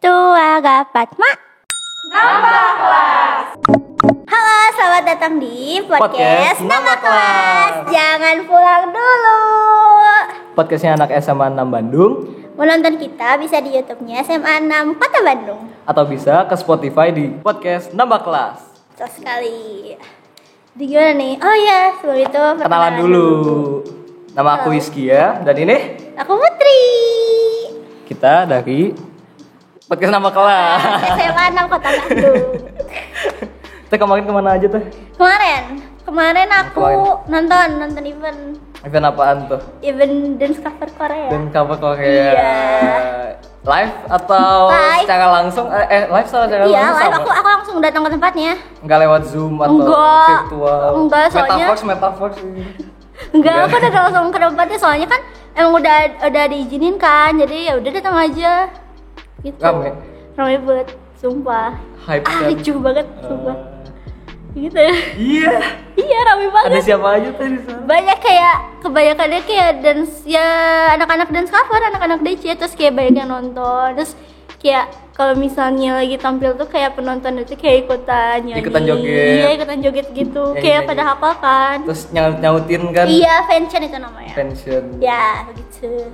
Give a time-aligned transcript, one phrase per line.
[0.00, 1.36] Tua Gapat Mak
[2.08, 3.46] Nambah kelas
[4.32, 7.72] Halo, selamat datang di podcast, Podcast Nambah kelas.
[7.84, 7.92] Kelas.
[7.92, 9.40] Jangan pulang dulu
[10.56, 12.12] Podcastnya anak SMA 6 Bandung
[12.56, 17.92] Menonton kita bisa di YouTube-nya SMA 6 Kota Bandung atau bisa ke Spotify di podcast
[17.92, 18.56] Nambah Kelas.
[18.96, 19.60] Betul sekali
[20.72, 21.34] Di gimana nih?
[21.44, 23.28] Oh ya, sebelum itu Kenalan dulu.
[24.32, 24.76] Nama aku Halo.
[24.80, 25.76] Rizky ya dan ini
[26.16, 26.80] Aku Putri
[28.08, 28.90] kita dari
[29.90, 30.80] podcast Nambah Kelas.
[31.18, 32.44] SMA 6 Kota Bandung
[33.82, 34.82] Kita kemarin ke mana aja tuh?
[35.18, 35.62] Kemarin,
[36.06, 37.26] kemarin aku Kemarin.
[37.26, 38.40] nonton, nonton event
[38.80, 39.58] Event apaan tuh?
[39.82, 42.06] Event dance cover Korea Dan cover Korea.
[42.06, 42.54] Iya.
[43.60, 45.04] Live atau Live.
[45.04, 45.66] secara langsung?
[45.68, 46.94] Eh, eh, live atau secara Iya, langsung?
[46.94, 47.18] live sama?
[47.18, 48.52] aku aku langsung datang ke tempatnya.
[48.80, 50.38] Nggak lewat Zoom atau Enggak.
[50.40, 50.90] virtual?
[50.96, 52.38] Enggak, soalnya- Metaverse, metaverse.
[52.40, 52.72] Enggak,
[53.52, 53.56] Enggak.
[53.60, 55.20] aku udah langsung ke tempatnya soalnya kan
[55.52, 57.36] emang udah udah diizinin kan.
[57.36, 58.52] Jadi ya udah datang aja.
[59.40, 59.56] Gitu.
[59.58, 59.90] Rame?
[60.34, 61.72] Rame banget, sumpah.
[62.00, 62.48] Hype Ah, kan?
[62.48, 63.56] ricuh banget, sumpah.
[63.56, 63.68] Eh,
[64.50, 64.94] Gitu ya.
[65.14, 65.54] Iya.
[65.94, 66.82] Iya, rame Ada banget.
[66.82, 67.86] siapa aja tuh di sana?
[67.86, 70.46] Banyak kayak kebanyakannya kayak dance ya
[70.92, 73.94] anak-anak dance cover, anak-anak DC terus kayak banyak yang nonton.
[73.94, 74.18] Terus
[74.58, 78.58] kayak kalau misalnya lagi tampil tuh kayak penonton itu kayak ikutan nyanyi.
[78.58, 79.34] Ikutan joget.
[79.38, 80.42] Iya, ikutan joget gitu.
[80.42, 80.62] Nyanyi-nyayi.
[80.66, 81.76] kayak pada hafal kan.
[81.86, 83.06] Terus nyaut nyautin kan?
[83.06, 84.32] Iya, fansion itu namanya.
[84.34, 84.82] Pension.
[84.98, 86.10] Ya, begitu.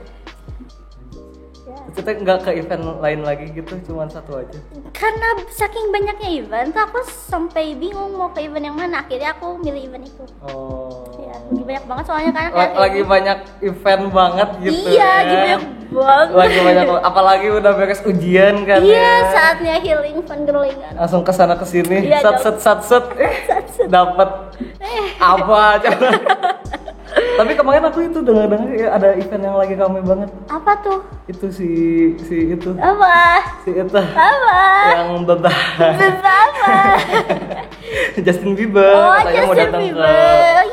[1.92, 4.58] Kita nggak ke event lain lagi gitu, cuma satu aja.
[4.90, 9.00] Karena saking banyaknya event, tuh aku sampai bingung mau ke event yang mana.
[9.00, 10.24] Akhirnya aku milih event itu.
[10.42, 11.08] Oh.
[11.16, 12.48] Ya, lagi banyak banget soalnya kan.
[12.50, 14.76] La- lagi banyak event banget gitu.
[14.86, 15.08] Iya, ya.
[15.16, 16.28] lagi banyak banget.
[16.30, 19.12] Lagi banyak, apalagi udah beres ujian kan Iya, ya.
[19.30, 20.92] saatnya healing, fun girling kan.
[20.96, 22.42] Langsung ke sana ke sini, Iya sat dong.
[22.44, 23.34] sat sat sat, eh,
[23.86, 24.28] dapat
[24.76, 26.08] Eh, apa coba.
[27.16, 30.28] Tapi kemarin aku itu dengar-dengar ya ada event yang lagi rame banget.
[30.46, 30.98] apa tuh?
[31.26, 31.68] Itu si
[32.18, 33.40] si itu, Apa?
[33.60, 34.58] si itu Apa?
[34.94, 35.56] yang bebas.
[36.20, 36.76] Apa?
[38.18, 40.04] Justin Bieber Oh, katanya mau Justin datang Bieber.
[40.04, 40.16] ke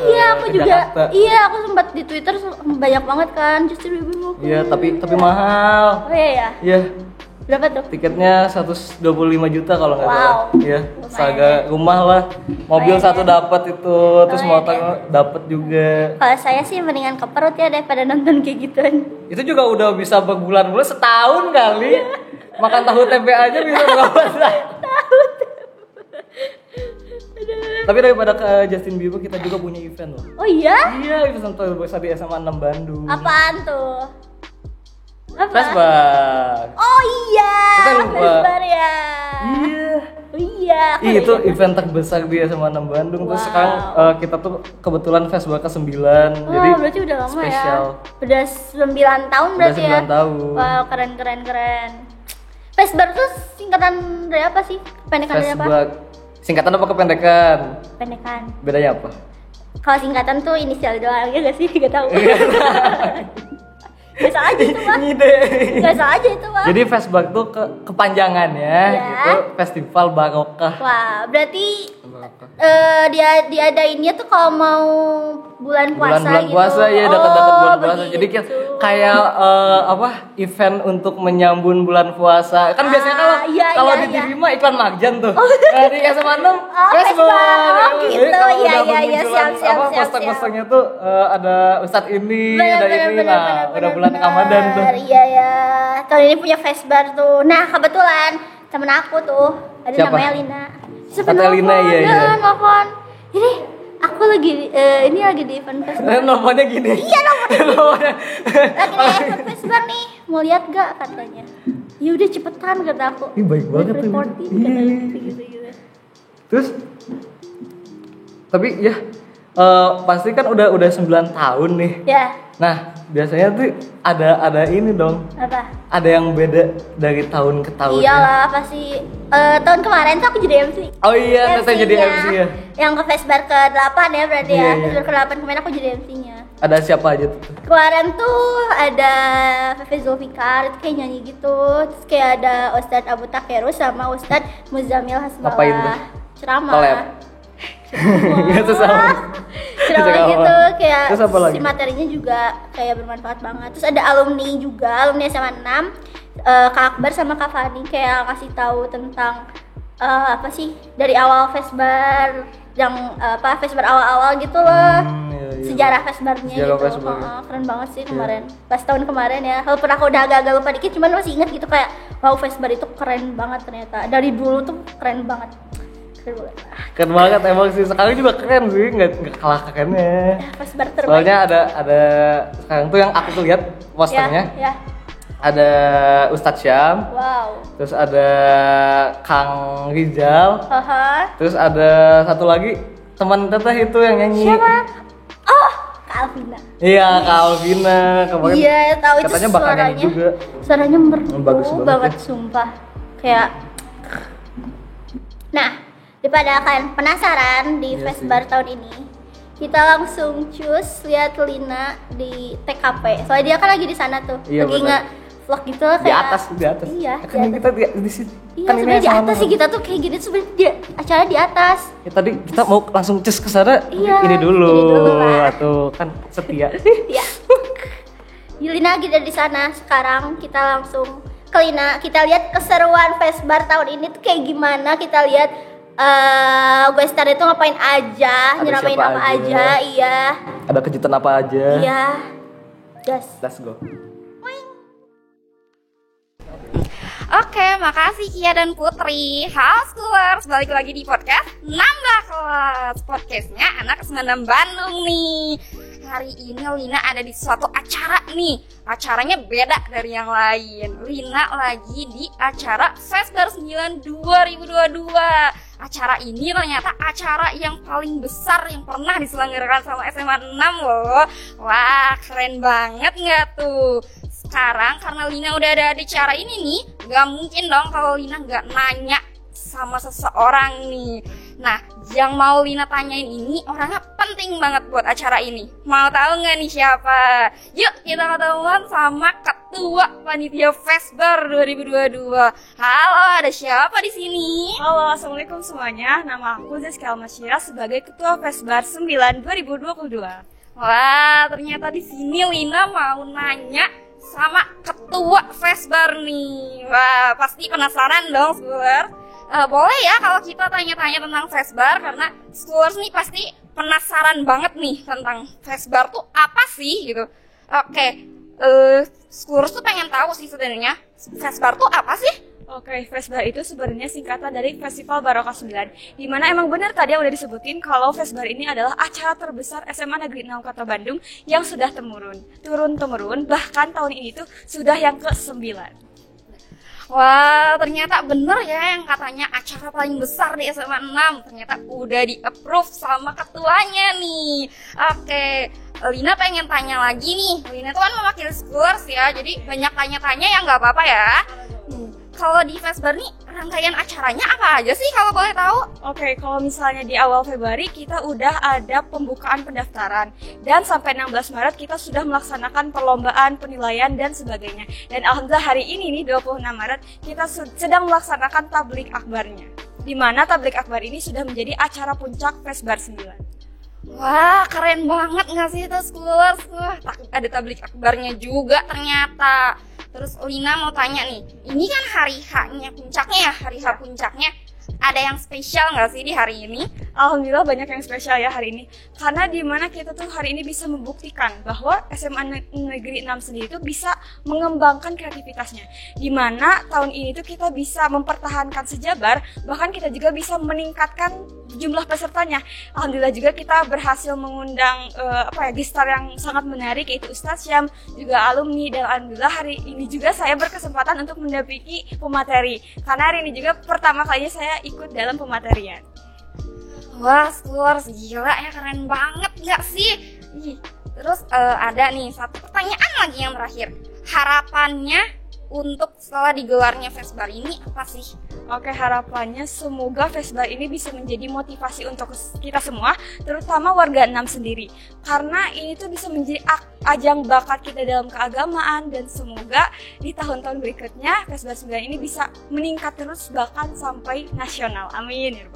[0.04, 0.66] iya, ke- aku ke juga.
[0.66, 1.04] Jakarta.
[1.14, 2.34] Iya, aku sempat di Twitter
[2.66, 4.34] banyak banget kan Justin Bieber mau.
[4.40, 5.86] Iya, tapi tapi mahal.
[6.04, 6.50] Oh iya ya.
[6.62, 6.78] Iya,
[7.44, 7.84] Berapa tuh?
[7.92, 9.04] tiketnya 125
[9.50, 10.16] juta kalau nggak Wow.
[10.16, 10.38] salah.
[10.56, 11.68] Iya, saga ya.
[11.68, 12.22] rumah lah.
[12.66, 13.28] Mobil Lumayan satu ya.
[13.36, 14.92] dapat itu, terus Lumayan motor ya.
[15.12, 15.90] dapat juga.
[16.18, 18.96] Kalau saya sih mendingan ke perut ya daripada nonton kayak gituan.
[19.28, 21.94] Itu juga udah bisa berbulan-bulan setahun kali.
[22.54, 24.22] Makan tahu tempe aja bisa berapa
[27.84, 30.24] Tapi daripada ke Justin Bieber kita juga punya event loh.
[30.38, 30.96] Oh iya?
[30.96, 33.04] Iya, event terbesar di SMA 6 Bandung.
[33.04, 34.08] Apaan tuh?
[35.34, 35.50] Apa?
[35.50, 36.68] Flashback.
[37.04, 37.54] Oh iya.
[37.84, 38.94] Flashbar ya.
[39.44, 39.88] Iya.
[40.34, 40.84] Iya.
[41.04, 43.28] Ih, itu event terbesar di SMA 6 Bandung.
[43.28, 43.48] Terus Wow.
[43.48, 45.84] sekarang eh, kita tuh kebetulan festival ke-9.
[45.84, 47.84] Oh, jadi berarti udah lama spesial.
[47.84, 48.20] ya.
[48.20, 48.90] Udah 9
[49.28, 50.00] tahun Udah berarti ya.
[50.00, 50.34] 9 tahun.
[50.54, 51.92] Wow, keren keren keren.
[52.74, 53.94] Flashbar tuh singkatan
[54.28, 54.82] dari apa sih?
[55.06, 55.66] Pendekan dari apa?
[56.42, 57.58] Singkatan apa kependekan?
[57.96, 58.42] Pendekan.
[58.60, 59.10] Bedanya apa?
[59.80, 61.68] Kalau singkatan tuh inisial doang ya gak sih?
[61.78, 62.08] Gak tahu.
[64.14, 64.96] Biasa aja itu mah.
[64.98, 65.34] Ngide.
[65.82, 66.64] Biasa aja itu mah.
[66.64, 69.04] Jadi Flashback tuh ke kepanjangannya Ya.
[69.12, 70.76] itu Festival Barokah.
[70.78, 71.90] Wah, berarti
[72.56, 74.86] Eh dia diadainnya tuh kalau mau
[75.58, 76.54] bulan puasa Bulan-bulan gitu.
[76.54, 78.04] puasa ya dekat-dekat Oh, bulan puasa.
[78.06, 78.78] Jadi kayak begitu.
[78.78, 80.10] kayak eh, apa?
[80.36, 82.72] Event untuk menyambut bulan puasa.
[82.72, 84.22] Kan biasanya kalau Ah, iya, kalau iya, di iya.
[84.22, 85.34] TV mah iklan Magjan tuh.
[85.74, 86.58] Eh, di SMA 6 Oh,
[86.90, 87.72] Flashback.
[87.84, 88.32] Oh, Jadi gitu.
[88.34, 89.00] kalau Iya, udah iya, iya.
[89.20, 93.18] bermunculan, Siap, siap, apa siap, poster-posternya tuh eh, ada Ustadz ini, Bener, ada bener, ini.
[93.18, 94.24] bener, nah, bener, udah bulan bener.
[94.24, 94.84] Ramadan tuh.
[95.02, 95.52] Iya ya.
[96.06, 97.36] Tahun ini punya Flashbar tuh.
[97.44, 98.32] Nah, kebetulan
[98.68, 99.48] temen aku tuh
[99.82, 100.10] ada Siapa?
[100.10, 100.64] namanya Lina.
[101.14, 102.18] Terus Kata nelfon, Lina, iya, iya.
[102.42, 102.88] nelfon.
[103.38, 103.52] Ini
[104.02, 106.22] aku lagi eh, ini lagi di event Flashbar.
[106.28, 106.90] nomornya gini.
[106.98, 107.20] Iya,
[107.70, 108.14] nomornya.
[108.74, 110.04] lagi di event Flashbar nih.
[110.26, 111.44] Mau lihat gak katanya?
[112.02, 113.26] Ya udah cepetan kata aku.
[113.38, 114.12] Ih, baik banget tuh.
[114.50, 115.72] Iya, iya.
[116.50, 116.68] Terus
[118.50, 118.94] tapi ya
[119.54, 121.94] eh, pasti kan udah udah 9 tahun nih.
[122.10, 123.70] Ya, Nah, biasanya tuh
[124.02, 125.24] ada ada ini dong.
[125.38, 125.70] apa?
[125.88, 128.02] Ada yang beda dari tahun ke tahun.
[128.02, 128.98] Iyalah pasti
[129.30, 130.80] eh, tahun kemarin tuh aku jadi MC.
[131.06, 131.94] Oh iya, teteh jadi.
[131.96, 132.46] MC ya.
[132.74, 134.74] Yang ke Flashbar ke-8 ya berarti Iya, ya.
[134.74, 134.90] iya.
[134.90, 136.38] Flashbar ke-8 kemarin aku jadi MC-nya.
[136.58, 137.40] Ada siapa aja tuh?
[137.68, 138.42] Kemarin tuh
[138.74, 139.14] ada
[139.84, 141.58] Fefe Zulfikar itu kayak nyanyi gitu.
[141.86, 145.54] Terus kayak ada Ustadz Abu Takeru sama Ustadz Muzamil Hasbullah.
[145.54, 145.98] Ngapain tuh?
[146.42, 146.74] Ceramah.
[147.94, 148.50] Collab.
[148.50, 149.10] Iya, terus apa?
[149.84, 150.32] Ceramah Terus apa?
[150.32, 151.54] gitu kayak Terus apa lagi?
[151.54, 152.40] si materinya juga
[152.74, 153.70] kayak bermanfaat banget.
[153.78, 155.64] Terus ada alumni juga, alumni SMA 6
[156.42, 159.46] eh, Kak Akbar sama Kak Fani kayak ngasih tahu tentang
[160.02, 164.98] eh, apa sih dari awal Vesbar yang eh, apa Vesbar awal-awal gitu loh.
[165.06, 165.66] Hmm, iya, iya.
[165.70, 166.86] Sejarah Vesbarnya Sejarah gitu.
[166.90, 167.18] Vesbar.
[167.22, 168.42] Heeh, keren banget sih kemarin.
[168.66, 169.58] Pas tahun kemarin ya.
[169.62, 171.94] Walaupun aku udah agak-agak lupa dikit cuman masih inget gitu kayak
[172.26, 175.54] wow Vesbar itu keren banget ternyata dari dulu tuh keren banget
[176.24, 176.56] keren banget
[176.96, 177.84] keren banget emang sih.
[177.84, 180.40] Sekarang juga keren sih nggak nggak kalah kerennya.
[180.56, 182.02] Vesbar terbaik soalnya ada ada
[182.64, 183.62] sekarang tuh yang aku tuh lihat
[183.92, 184.44] posternya.
[184.56, 184.72] Ya, ya.
[185.44, 185.70] ada
[186.32, 187.60] Ustadz Syam wow.
[187.76, 188.30] terus ada
[189.28, 189.52] Kang
[189.92, 191.36] Rizal haha.
[191.36, 192.80] terus ada satu lagi
[193.20, 194.48] teman teteh itu yang nyanyi.
[194.48, 194.76] Siapa?
[195.44, 195.72] Oh
[196.08, 196.58] Kak Alvina.
[196.80, 198.00] Iya Kak Alvina.
[198.32, 200.28] Kemarin iya tahu itu katanya bakal suaranya juga.
[200.64, 202.22] suaranya merdu bagus banget banget ya.
[202.24, 202.70] sumpah.
[203.20, 203.48] Kayak
[205.54, 205.83] nah
[206.24, 208.96] daripada kalian penasaran di Iya Vesbar tahun ini
[209.60, 214.40] kita langsung cus lihat Lina di TKP soalnya dia kan lagi di sana tuh.
[214.48, 215.00] Iya, lagi nge
[215.44, 216.88] vlog gitu lah di kayak atas di atas.
[216.96, 217.56] iya kan di atas.
[217.60, 220.16] kita di, di sini iya kan ini sebenarnya di atas sih kita tuh kayak gini
[220.16, 221.80] sebenarnya dia acara di atas.
[222.08, 225.52] Ya, tadi kita mau langsung cus ke sana Iya, ini dulu, ini dulu lah.
[225.52, 226.72] atau kan setia.
[228.64, 231.20] Ya Lina lagi di sana sekarang kita langsung
[231.52, 232.00] ke Lina.
[232.00, 234.96] Kita lihat keseruan Vesbar tahun ini tuh kayak gimana?
[234.96, 239.38] Kita lihat eh gue star itu ngapain aja Ada nyeramain apa aja.
[239.38, 240.18] aja iya
[240.66, 242.04] ada kejutan apa aja iya
[243.06, 243.78] yes let's go
[247.34, 249.50] Oke, makasih Kia dan Putri.
[249.50, 253.02] Halo Schoolers, balik lagi di podcast Nambah Kelas.
[253.02, 255.58] Podcastnya anak 96 Bandung nih.
[256.06, 258.62] Hari ini Lina ada di suatu acara nih.
[258.86, 260.94] Acaranya beda dari yang lain.
[261.10, 265.63] Lina lagi di acara Vesbar 9 2022.
[265.84, 271.28] Acara ini ternyata acara yang paling besar yang pernah diselenggarakan sama SMA 6 loh.
[271.60, 274.00] Wah, keren banget nggak tuh?
[274.54, 278.70] sekarang karena Lina udah ada di acara ini nih nggak mungkin dong kalau Lina nggak
[278.70, 279.18] nanya
[279.50, 281.26] sama seseorang nih
[281.58, 281.82] nah
[282.14, 286.70] yang mau Lina tanyain ini orangnya penting banget buat acara ini mau tahu nggak nih
[286.70, 289.34] siapa yuk kita ketemuan sama
[289.74, 292.30] ketua panitia Vesbar 2022
[292.78, 296.22] halo ada siapa di sini Halo, Assalamualaikum semuanya.
[296.22, 300.22] Nama aku Zazkia Almasyira sebagai Ketua Vesbar 9 2022.
[300.78, 303.90] Wah, ternyata di sini Lina mau nanya
[304.22, 306.86] sama ketua Vesbar nih.
[306.86, 309.10] Wah, pasti penasaran dong, Schoolers.
[309.50, 313.42] Eh, boleh ya kalau kita tanya-tanya tentang Vesbar karena Schoolers nih pasti
[313.74, 317.26] penasaran banget nih tentang Vesbar tuh apa sih gitu.
[317.74, 319.02] Oke, eh
[319.34, 320.94] Schoolers tuh pengen tahu sih sebenarnya.
[321.34, 322.54] Vesbar tuh apa sih?
[322.70, 327.22] Oke, Vesbar itu sebenarnya singkatan dari Festival Barokah 9 Di mana emang benar tadi yang
[327.22, 331.18] udah disebutin kalau Vesbar ini adalah acara terbesar SMA Negeri 6 Kota Bandung
[331.50, 332.46] yang sudah temurun.
[332.62, 335.60] Turun-temurun, bahkan tahun ini tuh sudah yang ke-9
[337.12, 342.90] Wah, ternyata bener ya yang katanya acara paling besar di SMA 6 Ternyata udah di-approve
[342.90, 344.72] sama ketuanya nih.
[345.12, 345.68] Oke,
[346.16, 347.56] Lina pengen tanya lagi nih.
[347.76, 351.30] Lina tuh kan mewakili schoolers ya Jadi banyak tanya-tanya ya nggak apa-apa ya.
[351.92, 355.78] Hmm, Kalau di Vesbar nih rangkaian acaranya apa aja sih kalau boleh tahu?
[356.10, 360.34] Oke, kalau misalnya di awal Februari kita udah ada pembukaan pendaftaran
[360.66, 364.90] dan sampai 16 Maret kita sudah melaksanakan perlombaan, penilaian dan sebagainya.
[365.14, 367.46] Dan alhamdulillah hari ini nih 26 Maret kita
[367.78, 369.70] sedang melaksanakan tablik akbarnya.
[370.02, 373.54] Di mana tablik akbar ini sudah menjadi acara puncak Vesbar 9.
[374.04, 376.60] Wah, keren banget nggak sih itu schoolers?
[376.74, 377.00] Wah,
[377.32, 379.80] ada tablik akbarnya juga ternyata.
[380.14, 381.42] Terus Lina mau tanya nih,
[381.74, 384.50] ini kan hari H-nya puncaknya ya, hari H puncaknya.
[385.04, 386.84] Ada yang spesial nggak sih di hari ini?
[387.16, 388.84] Alhamdulillah banyak yang spesial ya hari ini.
[389.16, 393.68] Karena di mana kita tuh hari ini bisa membuktikan bahwa SMA Ne- Negeri 6 sendiri
[393.72, 394.12] tuh bisa
[394.44, 395.88] mengembangkan kreativitasnya.
[396.20, 401.32] Di mana tahun ini tuh kita bisa mempertahankan sejabar, bahkan kita juga bisa meningkatkan
[401.78, 402.62] jumlah pesertanya.
[402.94, 407.90] Alhamdulillah juga kita berhasil mengundang eh, apa ya gestar yang sangat menarik yaitu Ustadz Syam,
[408.16, 412.82] juga alumni dan alhamdulillah hari ini juga saya berkesempatan untuk mendampingi pemateri.
[413.04, 416.02] Karena hari ini juga pertama kalinya saya ikut dalam pematerian.
[417.22, 420.12] Wah, schoolers gila ya keren banget nggak sih?
[420.54, 420.78] Ih,
[421.14, 423.88] Terus eh, ada nih satu pertanyaan lagi yang terakhir.
[424.26, 425.22] Harapannya
[425.70, 428.36] untuk setelah digelarnya Vesbar ini apa sih?
[428.72, 432.32] Oke, harapannya semoga festival ini bisa menjadi motivasi untuk
[432.64, 434.88] kita semua, terutama warga enam sendiri.
[435.24, 436.64] Karena ini tuh bisa menjadi
[437.04, 439.92] ajang bakat kita dalam keagamaan dan semoga
[440.24, 445.12] di tahun-tahun berikutnya festival 9 ini bisa meningkat terus bahkan sampai nasional.
[445.12, 445.68] Amin ya.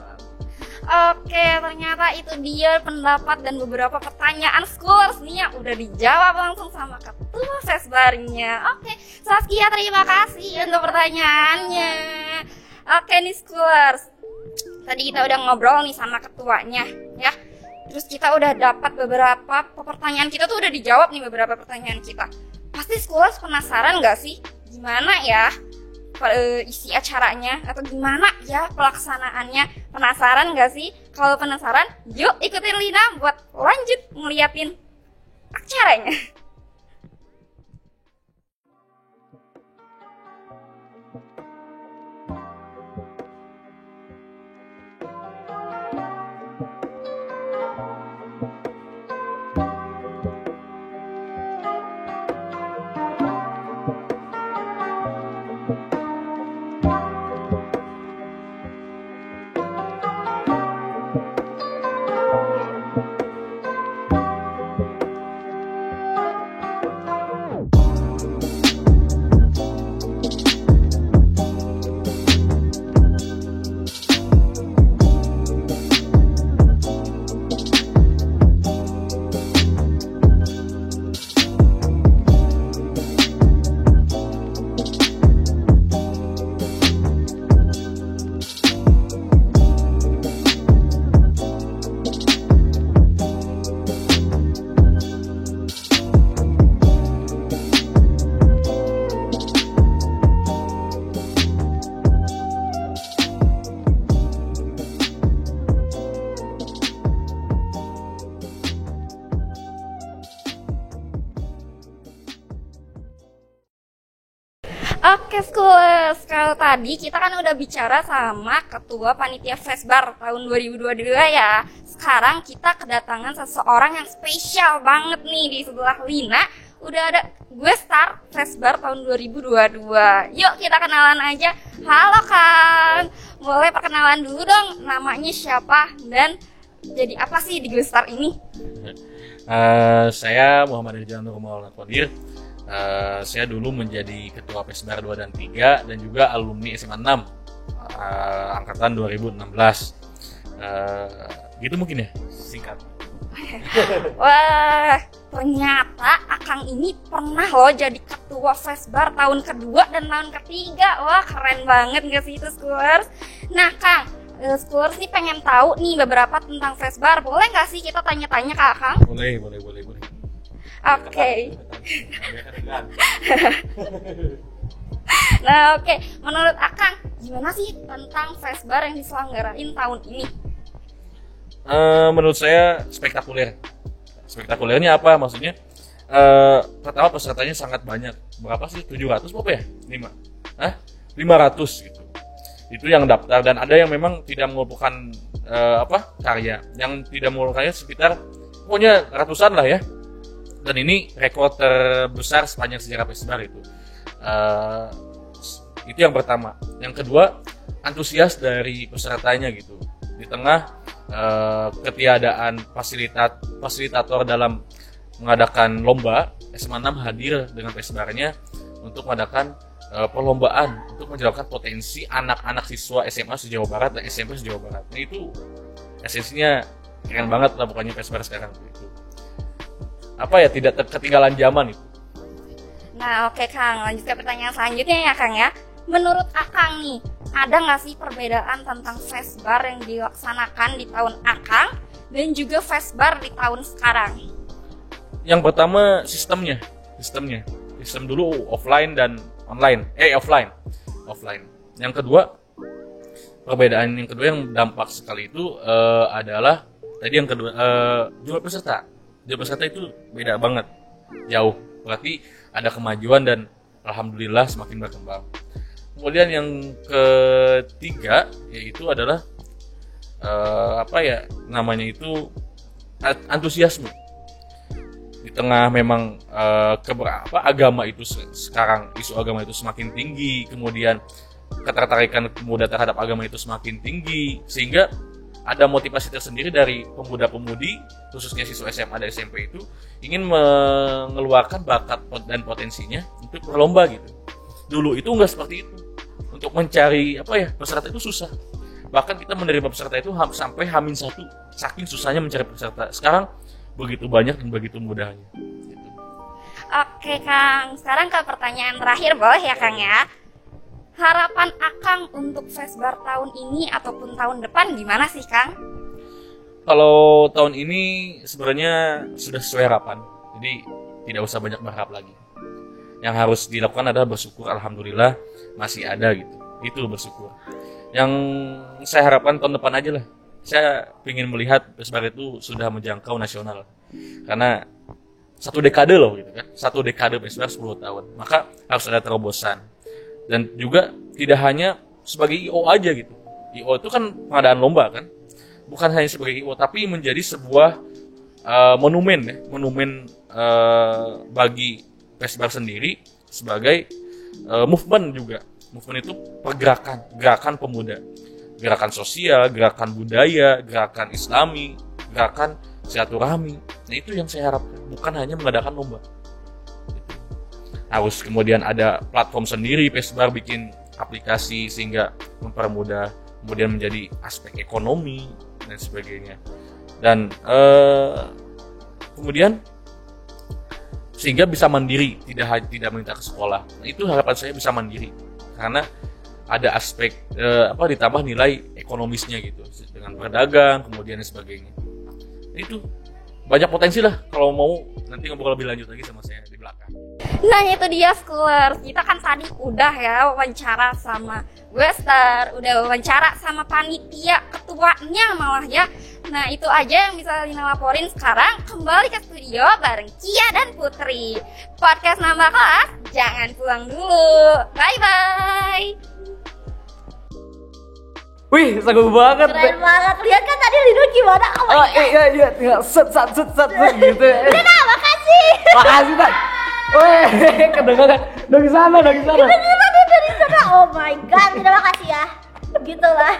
[0.85, 7.01] Oke, ternyata itu dia pendapat dan beberapa pertanyaan schoolers nih yang udah dijawab langsung sama
[7.01, 8.77] ketua Vesbarnya.
[8.77, 8.93] Oke,
[9.25, 11.91] Saskia terima kasih untuk pertanyaannya.
[12.87, 14.07] Oke nih schoolers,
[14.85, 16.85] tadi kita udah ngobrol nih sama ketuanya,
[17.17, 17.33] ya.
[17.87, 22.27] Terus kita udah dapat beberapa pertanyaan kita tuh udah dijawab nih beberapa pertanyaan kita.
[22.71, 25.49] Pasti schoolers penasaran nggak sih gimana ya
[26.25, 29.93] eh, isi acaranya atau gimana ya pelaksanaannya.
[29.93, 30.89] Penasaran gak sih?
[31.13, 34.73] Kalau penasaran yuk ikutin Lina buat lanjut ngeliatin
[35.53, 36.13] acaranya
[114.97, 121.61] Oke Schoolers, kalau tadi kita kan udah bicara sama ketua panitia Fesbar tahun 2022 ya.
[121.85, 126.41] Sekarang kita kedatangan seseorang yang spesial banget nih di sebelah Lina.
[126.81, 131.53] Udah ada gue star Fesbar tahun 2022 Yuk kita kenalan aja.
[131.85, 133.13] Halo Kang.
[133.37, 136.41] Boleh perkenalan dulu dong namanya siapa dan
[136.81, 138.33] jadi apa sih di gue star ini?
[139.47, 141.37] Eh, saya Muhammad Rizal Nur
[141.77, 142.09] Qadir.
[142.67, 147.23] Eh, saya dulu menjadi ketua Pesbar 2 dan 3 dan juga alumni SMA 6
[147.95, 149.95] eh, angkatan 2016.
[150.59, 151.07] Eh,
[151.63, 152.75] gitu mungkin ya singkat.
[154.19, 154.99] Wah,
[155.31, 160.99] ternyata Akang ini pernah loh jadi ketua Fesbar tahun kedua dan tahun ketiga.
[161.07, 163.07] Wah, keren banget gak sih itu Schoolers?
[163.47, 164.11] Nah, Kang,
[164.59, 167.23] Schoolers nih pengen tahu nih beberapa tentang Fesbar.
[167.23, 168.97] Boleh nggak sih kita tanya-tanya ke Akang?
[169.07, 170.16] Boleh, boleh, boleh, boleh.
[170.87, 171.31] Oke.
[175.37, 175.95] Nah, oke.
[176.19, 180.23] Menurut Akang, gimana sih tentang Fesbar yang diselenggarain tahun ini?
[181.67, 183.55] Eh, menurut saya spektakuler.
[184.27, 185.15] Spektakulernya apa?
[185.15, 185.55] Maksudnya
[186.07, 188.15] eh pertama pesertanya sangat banyak.
[188.39, 188.83] Berapa sih?
[188.83, 189.61] 700 berapa ya?
[189.87, 190.11] 5.
[190.59, 190.73] Hah?
[191.15, 192.01] 500 gitu.
[192.67, 195.11] Itu yang daftar dan ada yang memang tidak mengumpulkan
[195.47, 196.15] eh, apa?
[196.19, 196.63] karya.
[196.75, 198.11] Yang tidak mengumpulkan karya sekitar
[198.67, 199.79] pokoknya ratusan lah ya.
[200.67, 203.63] Dan ini rekor terbesar sepanjang sejarah Pesbar itu.
[204.19, 204.87] Eh,
[205.87, 206.59] itu yang pertama.
[206.83, 207.39] Yang kedua,
[207.87, 209.79] antusias dari pesertanya gitu.
[210.19, 210.67] Di tengah
[211.07, 214.67] eh, ketiadaan fasilitat fasilitator dalam
[215.23, 218.35] mengadakan lomba, SMA 6 hadir dengan Pesbarnya
[218.83, 219.55] untuk mengadakan
[219.95, 224.59] eh, perlombaan untuk menjawabkan potensi anak-anak siswa SMA se Jawa Barat dan SMP se Jawa
[224.67, 224.83] Barat.
[224.91, 225.31] Nah, itu
[226.03, 226.59] esensinya
[227.07, 228.83] keren banget lah pokoknya Pesbar sekarang itu.
[230.17, 231.83] Apa ya tidak ketinggalan zaman itu.
[232.97, 235.53] Nah, oke Kang, lanjut ke pertanyaan selanjutnya ya Kang ya.
[235.87, 236.99] Menurut Akang nih,
[237.31, 241.77] ada nggak sih perbedaan tentang Fesbar yang dilaksanakan di tahun Akang
[242.09, 244.13] dan juga Fesbar di tahun sekarang?
[245.27, 246.55] yang pertama sistemnya.
[246.95, 247.43] Sistemnya.
[247.83, 249.19] Sistem dulu offline dan
[249.51, 249.83] online.
[249.99, 250.47] Eh offline.
[251.03, 251.43] Offline.
[251.77, 252.31] Yang kedua
[253.43, 256.63] perbedaan yang kedua yang dampak sekali itu eh, adalah
[257.03, 258.87] tadi yang kedua eh, jumlah peserta
[259.27, 260.63] jumlah peserta itu beda banget.
[261.27, 261.55] Jauh.
[261.83, 262.23] Berarti
[262.55, 263.39] ada kemajuan dan
[263.83, 265.23] alhamdulillah semakin berkembang.
[265.99, 266.47] Kemudian yang
[266.87, 269.19] ketiga yaitu adalah
[270.23, 271.17] eh, apa ya
[271.51, 272.31] namanya itu
[273.27, 273.91] antusiasme.
[275.27, 281.03] Di tengah memang eh, keberapa agama itu se- sekarang isu agama itu semakin tinggi kemudian
[281.67, 284.87] ketertarikan pemuda terhadap agama itu semakin tinggi sehingga
[285.47, 287.79] ada motivasi tersendiri dari pemuda-pemudi
[288.11, 289.63] khususnya siswa SMA dan SMP itu
[290.03, 294.11] ingin mengeluarkan bakat dan potensinya untuk berlomba gitu.
[294.67, 295.75] Dulu itu nggak seperti itu.
[296.35, 298.27] Untuk mencari apa ya peserta itu susah.
[298.91, 301.23] Bahkan kita menerima peserta itu sampai hamin satu
[301.55, 302.91] saking susahnya mencari peserta.
[302.91, 303.31] Sekarang
[303.79, 305.23] begitu banyak dan begitu mudahnya.
[306.67, 310.03] Oke Kang, sekarang ke pertanyaan terakhir boleh ya Kang ya?
[310.97, 315.53] Harapan Akang untuk Fesbar tahun ini ataupun tahun depan gimana sih Kang?
[316.67, 317.81] kalau tahun ini
[318.27, 320.03] sebenarnya sudah sesuai harapan
[320.37, 320.53] jadi
[321.07, 322.13] tidak usah banyak berharap lagi.
[323.01, 325.15] Yang harus dilakukan adalah bersyukur alhamdulillah
[325.55, 326.35] masih ada gitu.
[326.61, 327.31] Itu bersyukur.
[327.95, 328.11] Yang
[328.83, 330.05] saya harapkan tahun depan aja lah.
[330.43, 333.63] Saya ingin melihat Pesbar itu sudah menjangkau nasional.
[334.27, 334.67] Karena
[335.39, 336.45] satu dekade loh gitu kan.
[336.53, 338.03] Satu dekade Pesbar 10 tahun.
[338.19, 339.63] Maka harus ada terobosan
[340.27, 343.11] dan juga tidak hanya sebagai IO aja gitu.
[343.55, 345.05] IO itu kan pengadaan lomba kan.
[345.67, 347.79] Bukan hanya sebagai IO tapi menjadi sebuah
[348.43, 349.35] uh, monumen ya.
[349.51, 351.83] Monumen uh, bagi
[352.17, 352.97] Pesbar sendiri
[353.29, 353.85] sebagai
[354.49, 355.37] uh, movement juga.
[355.69, 357.97] Movement itu pergerakan gerakan pemuda.
[358.57, 361.77] Gerakan sosial gerakan budaya gerakan islami
[362.09, 362.57] gerakan
[362.87, 363.53] silaturahmi.
[363.59, 364.81] Nah itu yang saya harapkan.
[364.89, 365.99] Bukan hanya mengadakan lomba
[367.87, 372.11] harus kemudian ada platform sendiri Pesbar bikin aplikasi sehingga
[372.43, 373.13] mempermudah
[373.45, 375.29] kemudian menjadi aspek ekonomi
[375.63, 376.35] dan sebagainya.
[376.99, 378.27] Dan eh,
[379.15, 379.61] kemudian
[381.17, 383.61] sehingga bisa mandiri tidak tidak minta ke sekolah.
[383.65, 385.09] Nah, itu harapan saya bisa mandiri
[385.57, 385.81] karena
[386.47, 391.71] ada aspek eh, apa ditambah nilai ekonomisnya gitu dengan berdagang kemudian dan sebagainya.
[392.57, 392.83] Itu
[393.47, 394.83] banyak potensi lah kalau mau.
[395.07, 396.91] Nanti ngobrol lebih lanjut lagi sama saya di belakang.
[397.37, 403.63] Nah itu dia Schoolers Kita kan tadi udah ya wawancara sama Wester Udah wawancara sama
[403.63, 405.87] panitia ketuanya malah ya.
[406.27, 408.67] Nah itu aja yang bisa Lina laporin sekarang.
[408.67, 411.39] Kembali ke studio bareng Kia dan Putri.
[411.79, 414.67] Podcast nambah kelas Jangan pulang dulu.
[414.75, 415.87] Bye bye
[418.47, 419.49] Wih, seru banget.
[419.51, 420.15] Keren banget.
[420.23, 421.47] Lihat kan tadi Lido gimana?
[421.59, 424.23] Oh Oh, iya iya, tinggal set set set set set gitu.
[424.23, 425.47] Nah, makasih.
[425.75, 426.33] Makasih, Tan.
[426.87, 427.25] Wih,
[427.75, 429.43] kedengeran dari sana, dari sana.
[429.43, 430.59] Kedengeran dia dari sana.
[430.71, 432.23] Oh my god, terima kasih ya.
[432.79, 433.35] Gitu lah.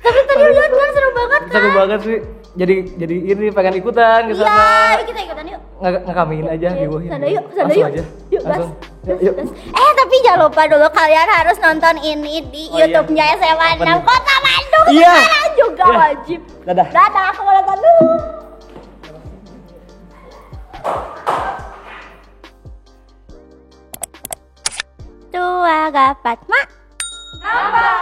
[0.00, 1.52] Tapi tadi lihat kan seru banget kan?
[1.52, 2.18] Seru banget sih.
[2.50, 4.96] Jadi jadi ini pengen ikutan ke Iya, sana.
[4.96, 5.60] yuk kita ikutan yuk.
[5.78, 7.86] Ngekamin aja di bawah Sana yuk, sana yuk.
[7.92, 8.02] aja.
[8.32, 8.42] Yuk.
[8.42, 8.72] Langsung.
[9.00, 9.34] Yuk, yuk.
[9.66, 12.84] Eh, tapi jangan lupa dulu kalian harus nonton ini di Oh, iya.
[12.84, 14.00] YouTube-nya SMA Apa 6 nih?
[14.04, 14.86] Kota Bandung.
[14.92, 15.12] Iya.
[15.16, 15.96] sekarang juga Iya.
[15.98, 16.40] wajib.
[16.62, 16.86] Dadah.
[16.90, 18.08] Dadah, aku mau nonton dulu.
[25.30, 26.66] Tua gapat mak.
[27.40, 27.98] Nambah